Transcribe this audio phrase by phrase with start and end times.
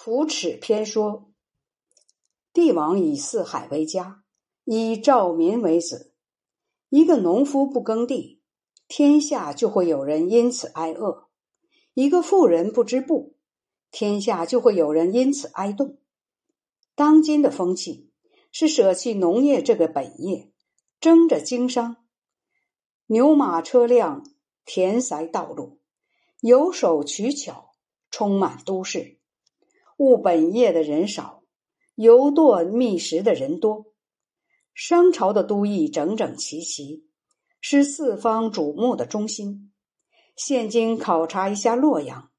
[0.00, 1.28] 扶持篇说：
[2.52, 4.22] 帝王以四海为家，
[4.62, 6.14] 以兆民为子。
[6.88, 8.40] 一个农夫不耕地，
[8.86, 11.26] 天下就会有人因此挨饿；
[11.94, 13.34] 一个富人不织布，
[13.90, 15.98] 天下就会有人因此挨冻。
[16.94, 18.12] 当今的风气
[18.52, 20.52] 是舍弃农业这个本业，
[21.00, 21.96] 争着经商，
[23.06, 24.24] 牛马车辆
[24.64, 25.80] 填塞道路，
[26.40, 27.72] 游手取巧，
[28.12, 29.17] 充满都市。
[29.98, 31.42] 务本业的人少，
[31.96, 33.86] 游堕觅食的人多。
[34.72, 37.04] 商朝的都邑整整齐齐，
[37.60, 39.72] 是四方瞩目的中心。
[40.36, 42.30] 现今考察一下洛阳，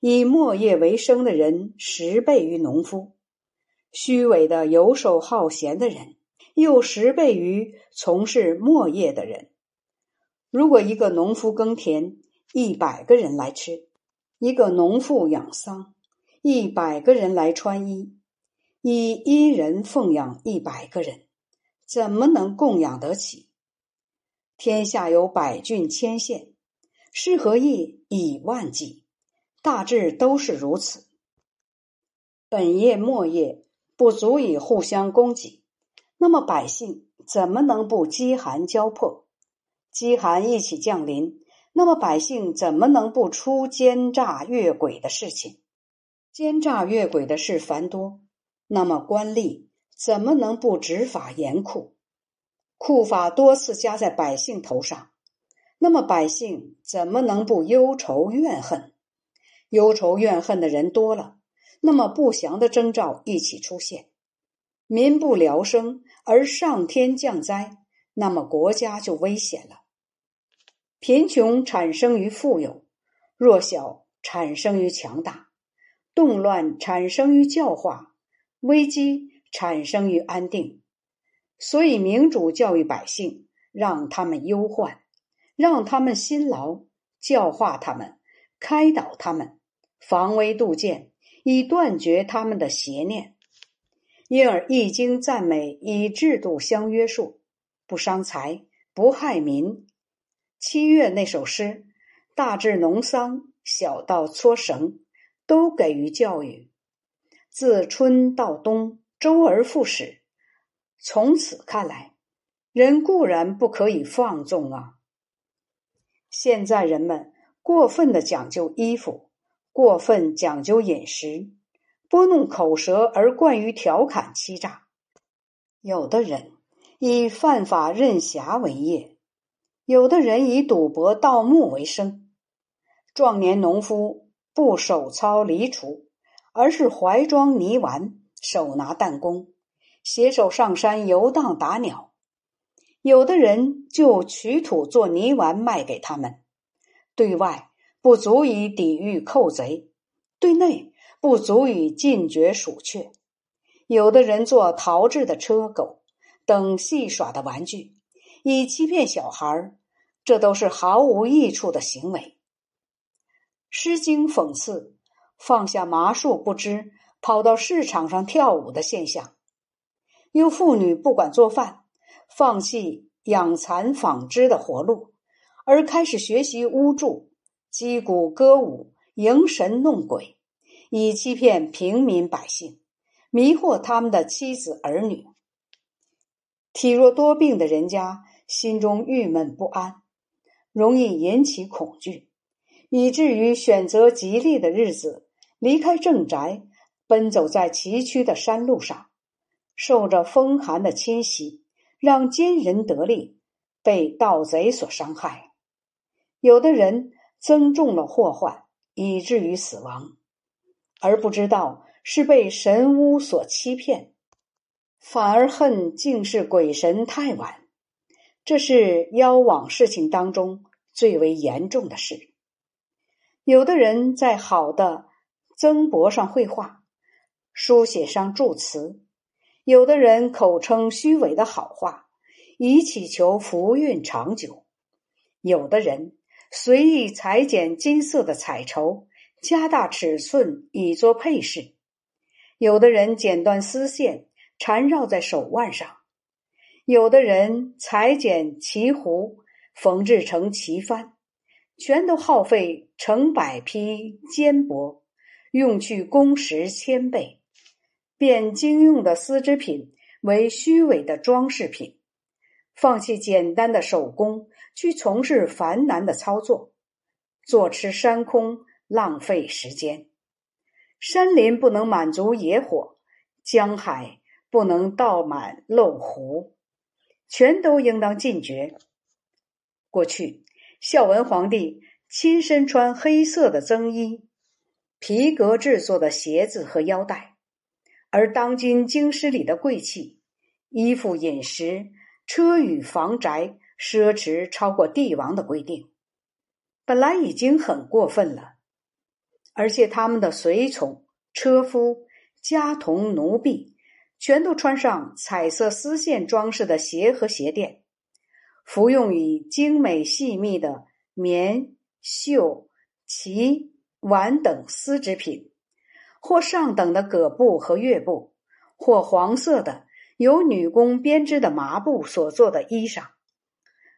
[0.00, 3.12] 以墨业为生的人十倍于农夫，
[3.92, 6.16] 虚伪的游手好闲的人
[6.54, 9.50] 又十倍于从事墨业的人。
[10.50, 12.16] 如果一个农夫耕田，
[12.54, 13.88] 一百个人来吃；
[14.38, 15.92] 一个农妇养桑。
[16.46, 18.18] 一百个人来穿衣，
[18.82, 21.22] 以一人奉养一百个人，
[21.86, 23.48] 怎么能供养得起？
[24.58, 26.52] 天下有百郡千县，
[27.10, 29.04] 是何意以万计？
[29.62, 31.06] 大致都是如此。
[32.50, 33.64] 本业末业
[33.96, 35.64] 不足以互相供给，
[36.18, 39.26] 那么百姓怎么能不饥寒交迫？
[39.90, 41.42] 饥寒一起降临，
[41.72, 45.62] 那么百姓怎么能不出奸诈越轨的事情？
[46.34, 48.20] 奸诈越轨的事繁多，
[48.66, 51.94] 那么官吏怎么能不执法严酷？
[52.76, 55.10] 酷法多次加在百姓头上，
[55.78, 58.92] 那么百姓怎么能不忧愁怨恨？
[59.68, 61.36] 忧愁怨恨的人多了，
[61.80, 64.08] 那么不祥的征兆一起出现，
[64.88, 67.76] 民不聊生而上天降灾，
[68.14, 69.82] 那么国家就危险了。
[70.98, 72.84] 贫穷产生于富有，
[73.36, 75.43] 弱小产生于强大。
[76.14, 78.14] 动乱产生于教化，
[78.60, 80.80] 危机产生于安定。
[81.58, 85.00] 所以，民主教育百姓，让他们忧患，
[85.56, 86.82] 让他们辛劳，
[87.20, 88.18] 教化他们，
[88.60, 89.58] 开导他们，
[90.00, 91.10] 防微杜渐，
[91.42, 93.34] 以断绝他们的邪念。
[94.28, 97.40] 因而，《易经》赞美以制度相约束，
[97.86, 99.86] 不伤财，不害民。
[100.58, 101.84] 七月那首诗，
[102.34, 105.00] 大至农桑，小到搓绳。
[105.46, 106.70] 都给予教育，
[107.50, 110.22] 自春到冬，周而复始。
[110.98, 112.14] 从此看来，
[112.72, 114.94] 人固然不可以放纵啊。
[116.30, 119.28] 现在人们过分的讲究衣服，
[119.70, 121.50] 过分讲究饮食，
[122.08, 124.84] 拨弄口舌而惯于调侃欺诈。
[125.82, 126.52] 有的人
[126.98, 129.18] 以犯法任侠为业，
[129.84, 132.30] 有的人以赌博盗墓为生。
[133.12, 134.23] 壮年农夫。
[134.54, 136.04] 不手操犁锄，
[136.52, 139.48] 而是怀装泥丸，手拿弹弓，
[140.04, 142.12] 携手上山游荡打鸟。
[143.02, 146.40] 有的人就取土做泥丸卖给他们，
[147.16, 147.68] 对外
[148.00, 149.90] 不足以抵御寇贼，
[150.38, 153.10] 对内不足以禁绝鼠雀。
[153.88, 156.02] 有的人做陶制的车狗
[156.46, 157.94] 等戏耍的玩具，
[158.44, 159.74] 以欺骗小孩
[160.24, 162.20] 这都是毫无益处的行为。
[163.76, 164.94] 《诗经》讽刺
[165.36, 169.34] 放下麻树不知，跑到市场上跳舞的现象；
[170.30, 171.80] 又妇女不管做饭，
[172.28, 175.12] 放弃养蚕纺织的活路，
[175.64, 177.32] 而开始学习巫祝、
[177.68, 180.36] 击鼓歌舞、迎神弄鬼，
[180.90, 182.78] 以欺骗平民百姓，
[183.30, 185.26] 迷惑他们的妻子儿女。
[186.72, 189.96] 体弱多病的人家心中郁闷不安，
[190.70, 192.28] 容易引起恐惧。
[192.90, 195.26] 以至于选择吉利的日子，
[195.58, 196.62] 离开正宅，
[197.06, 199.06] 奔走在崎岖的山路上，
[199.76, 201.64] 受着风寒的侵袭，
[201.98, 203.38] 让奸人得利，
[203.82, 205.50] 被盗贼所伤害。
[206.40, 208.64] 有的人增重了祸患，
[208.94, 210.16] 以至于死亡，
[211.00, 214.12] 而不知道是被神巫所欺骗，
[215.00, 217.62] 反而恨竟是鬼神太晚。
[218.44, 222.33] 这是妖往事情当中最为严重的事。
[223.44, 225.04] 有的人在好的
[225.54, 226.78] 增帛上绘画，
[227.52, 228.98] 书写上祝词；
[229.64, 232.06] 有的人口称虚伪的好话，
[232.56, 234.64] 以祈求福运长久；
[235.42, 236.16] 有的人
[236.50, 239.08] 随意裁剪金色的彩绸，
[239.42, 241.74] 加大尺寸以作配饰；
[242.56, 244.26] 有的人剪断丝线
[244.58, 245.86] 缠绕在手腕上；
[246.86, 249.40] 有的人裁剪旗壶，
[249.74, 251.10] 缝制成旗幡。
[251.76, 255.02] 全都耗费成百匹坚帛，
[255.50, 257.40] 用去工时千倍，
[258.16, 261.98] 变精用的丝织品为虚伪的装饰品，
[262.74, 266.72] 放弃简单的手工，去从事繁难的操作，
[267.44, 270.06] 坐吃山空，浪费时间。
[271.00, 272.98] 山林不能满足野火，
[273.42, 274.20] 江海
[274.50, 276.56] 不能倒满漏壶，
[277.28, 278.74] 全都应当禁绝。
[279.90, 280.44] 过去，
[280.80, 281.82] 孝文皇帝
[282.16, 284.28] 亲身穿黑色的僧衣、
[285.00, 287.34] 皮革制作的鞋子和腰带，
[288.08, 290.20] 而当今京师里的贵气、
[290.68, 291.90] 衣服、饮食、
[292.24, 295.90] 车与房宅，奢侈超过帝王的规定，
[296.84, 298.52] 本来已经很过分了。
[299.52, 302.06] 而且他们的随从、车夫、
[302.40, 303.74] 家童、奴婢，
[304.20, 307.82] 全都穿上彩色丝线装饰的鞋和鞋垫，
[308.64, 312.68] 服用以精美细密的棉、绣、
[313.04, 315.50] 旗、碗等丝织品，
[316.20, 318.34] 或上等的葛布和月布，
[318.76, 319.86] 或黄色的
[320.18, 323.06] 由女工编织的麻布所做的衣裳，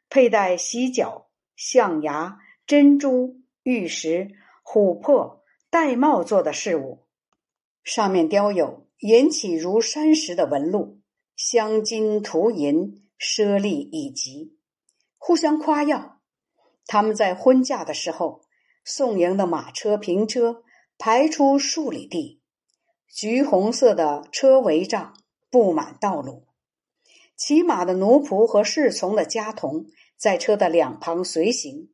[0.09, 4.31] 佩戴犀角、象牙、珍珠、玉石、
[4.65, 5.43] 琥珀。
[5.69, 7.05] 玳瑁做的饰物，
[7.85, 11.03] 上面雕有引起如山石的纹路，
[11.35, 14.57] 镶金涂银，奢丽以极，
[15.19, 16.16] 互相夸耀。
[16.87, 18.43] 他们在婚嫁的时候，
[18.85, 20.63] 送迎的马车、平车
[20.97, 22.41] 排出数里地，
[23.09, 25.15] 橘红色的车帷帐
[25.51, 26.47] 布满道路，
[27.37, 29.87] 骑马的奴仆和侍从的家童
[30.17, 31.91] 在车的两旁随行。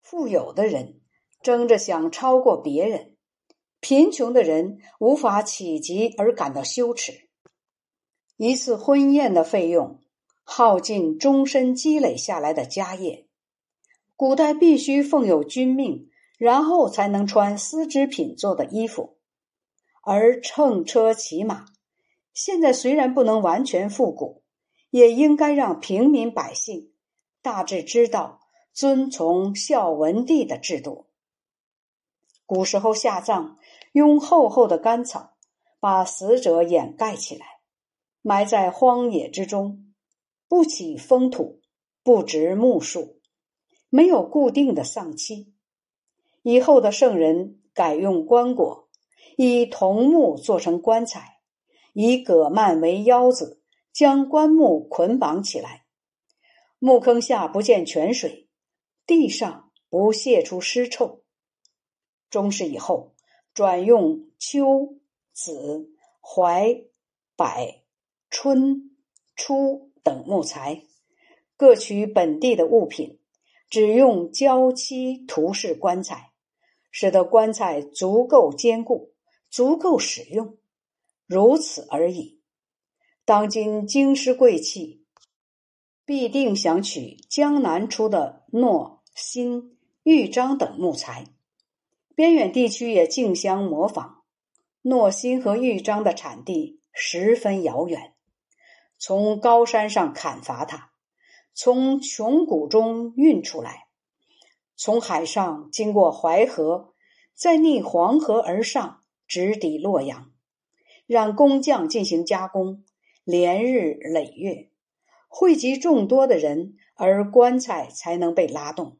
[0.00, 1.00] 富有的人。
[1.42, 3.14] 争着想超过别人，
[3.78, 7.28] 贫穷的人无法企及而感到羞耻。
[8.36, 10.00] 一次婚宴的费用
[10.42, 13.25] 耗尽终身积累下来的家业。
[14.16, 16.08] 古代必须奉有君命，
[16.38, 19.18] 然后才能穿丝织品做的衣服。
[20.02, 21.66] 而乘车骑马，
[22.32, 24.42] 现在虽然不能完全复古，
[24.90, 26.92] 也应该让平民百姓
[27.42, 28.40] 大致知道
[28.72, 31.08] 遵从孝文帝的制度。
[32.46, 33.58] 古时候下葬，
[33.92, 35.36] 用厚厚的干草
[35.78, 37.44] 把死者掩盖起来，
[38.22, 39.92] 埋在荒野之中，
[40.48, 41.60] 不起封土，
[42.02, 43.20] 不植木树，
[43.96, 45.54] 没有固定的丧期。
[46.42, 48.88] 以后的圣人改用棺椁，
[49.38, 51.40] 以桐木做成棺材，
[51.94, 53.62] 以葛蔓为腰子，
[53.94, 55.86] 将棺木捆绑起来。
[56.78, 58.50] 墓坑下不见泉水，
[59.06, 61.22] 地上不泄出尸臭。
[62.28, 63.14] 中世以后，
[63.54, 64.98] 转用秋、
[65.32, 65.88] 子、
[66.20, 66.84] 槐、
[67.34, 67.46] 柏、
[68.28, 68.90] 春、
[69.34, 70.82] 初等木材，
[71.56, 73.18] 各取本地的物品，
[73.68, 76.32] 只用胶漆涂饰棺材，
[76.90, 79.12] 使得棺材足够坚固、
[79.50, 80.56] 足够使用，
[81.26, 82.40] 如此而已。
[83.24, 85.04] 当今京师贵气，
[86.04, 91.26] 必定想取江南出的糯、新、玉章等木材。
[92.14, 94.22] 边远地区也竞相模仿，
[94.82, 98.14] 糯新和玉章的产地十分遥远，
[98.96, 100.92] 从高山上砍伐它，
[101.58, 103.86] 从穷谷中运出来，
[104.76, 106.92] 从海上经过淮河，
[107.34, 110.30] 再逆黄河而上，直抵洛阳，
[111.06, 112.84] 让工匠进行加工，
[113.24, 114.68] 连日累月，
[115.28, 118.98] 汇集众多的人，而棺材才能被拉动。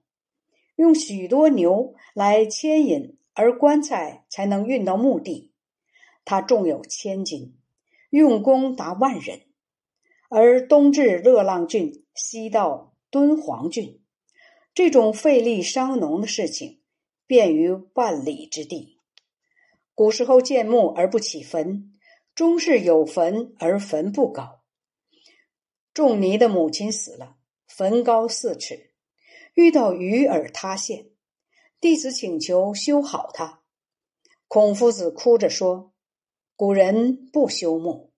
[0.76, 5.52] 用许多牛来牵引，而棺材才能运到墓地。
[6.24, 7.58] 它重有千斤，
[8.08, 9.42] 用工达万人。
[10.30, 14.02] 而东至乐浪郡，西到敦煌郡，
[14.74, 16.80] 这种费力伤农的事情，
[17.26, 19.00] 便于万里之地。
[19.94, 21.92] 古时候建墓而不起坟，
[22.34, 24.62] 终是有坟而坟不高。
[25.94, 28.92] 仲尼的母亲死了，坟高四尺。
[29.54, 31.06] 遇到鱼饵塌陷，
[31.80, 33.62] 弟子请求修好它。
[34.48, 35.94] 孔夫子哭着说
[36.56, 38.12] ：“古人不修墓。”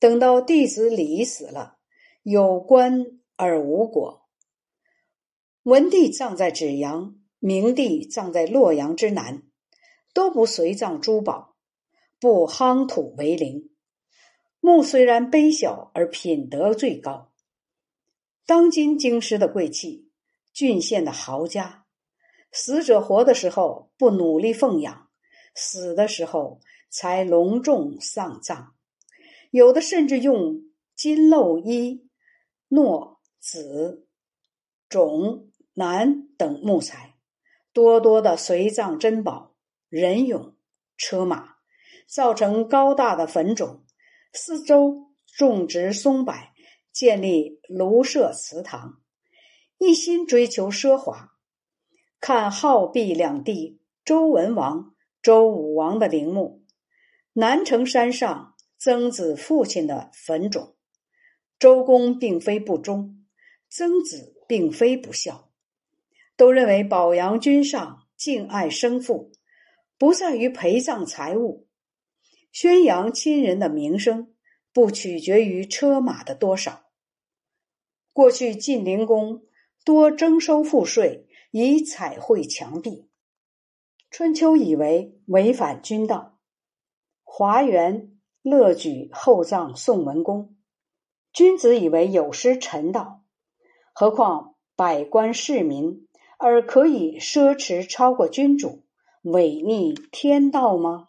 [0.00, 1.77] 等到弟子李死了，
[2.22, 3.06] 有棺
[3.36, 4.28] 而无果。
[5.62, 9.42] 文帝葬在芷阳，明帝葬在洛阳之南，
[10.12, 11.56] 都不随葬珠宝，
[12.20, 13.70] 不夯土为陵。
[14.60, 17.32] 墓虽然卑小，而品德最高。
[18.46, 20.06] 当今京师的贵气。
[20.50, 21.84] 郡县的豪家，
[22.50, 25.08] 死者活的时候不努力奉养，
[25.54, 26.58] 死的时候
[26.90, 28.74] 才隆重丧葬。
[29.52, 30.64] 有的甚至用
[30.96, 32.07] 金漏衣、
[32.68, 34.06] 糯、紫、
[34.88, 37.14] 种、楠等木材，
[37.72, 39.54] 多多的随葬珍宝、
[39.88, 40.54] 人俑、
[40.96, 41.56] 车马，
[42.06, 43.84] 造成高大的坟冢，
[44.32, 46.34] 四周种植松柏，
[46.92, 49.00] 建立庐舍祠堂，
[49.78, 51.32] 一心追求奢华。
[52.20, 56.64] 看浩壁两地周文王、周武王的陵墓，
[57.32, 60.74] 南城山上曾子父亲的坟冢。
[61.58, 63.24] 周公并非不忠，
[63.68, 65.50] 曾子并非不孝，
[66.36, 69.32] 都认为保阳君上、敬爱生父，
[69.96, 71.66] 不在于陪葬财物，
[72.52, 74.34] 宣扬亲人的名声，
[74.72, 76.84] 不取决于车马的多少。
[78.12, 79.42] 过去晋灵公
[79.84, 81.24] 多征收赋税。
[81.50, 83.08] 以彩绘墙壁，
[84.10, 86.38] 春秋以为违反君道。
[87.24, 90.57] 华元乐举厚葬宋文公，
[91.32, 93.22] 君子以为有失臣道。
[93.92, 96.06] 何况百官市民，
[96.38, 98.84] 而可以奢侈超过君主，
[99.22, 101.08] 违逆天道吗？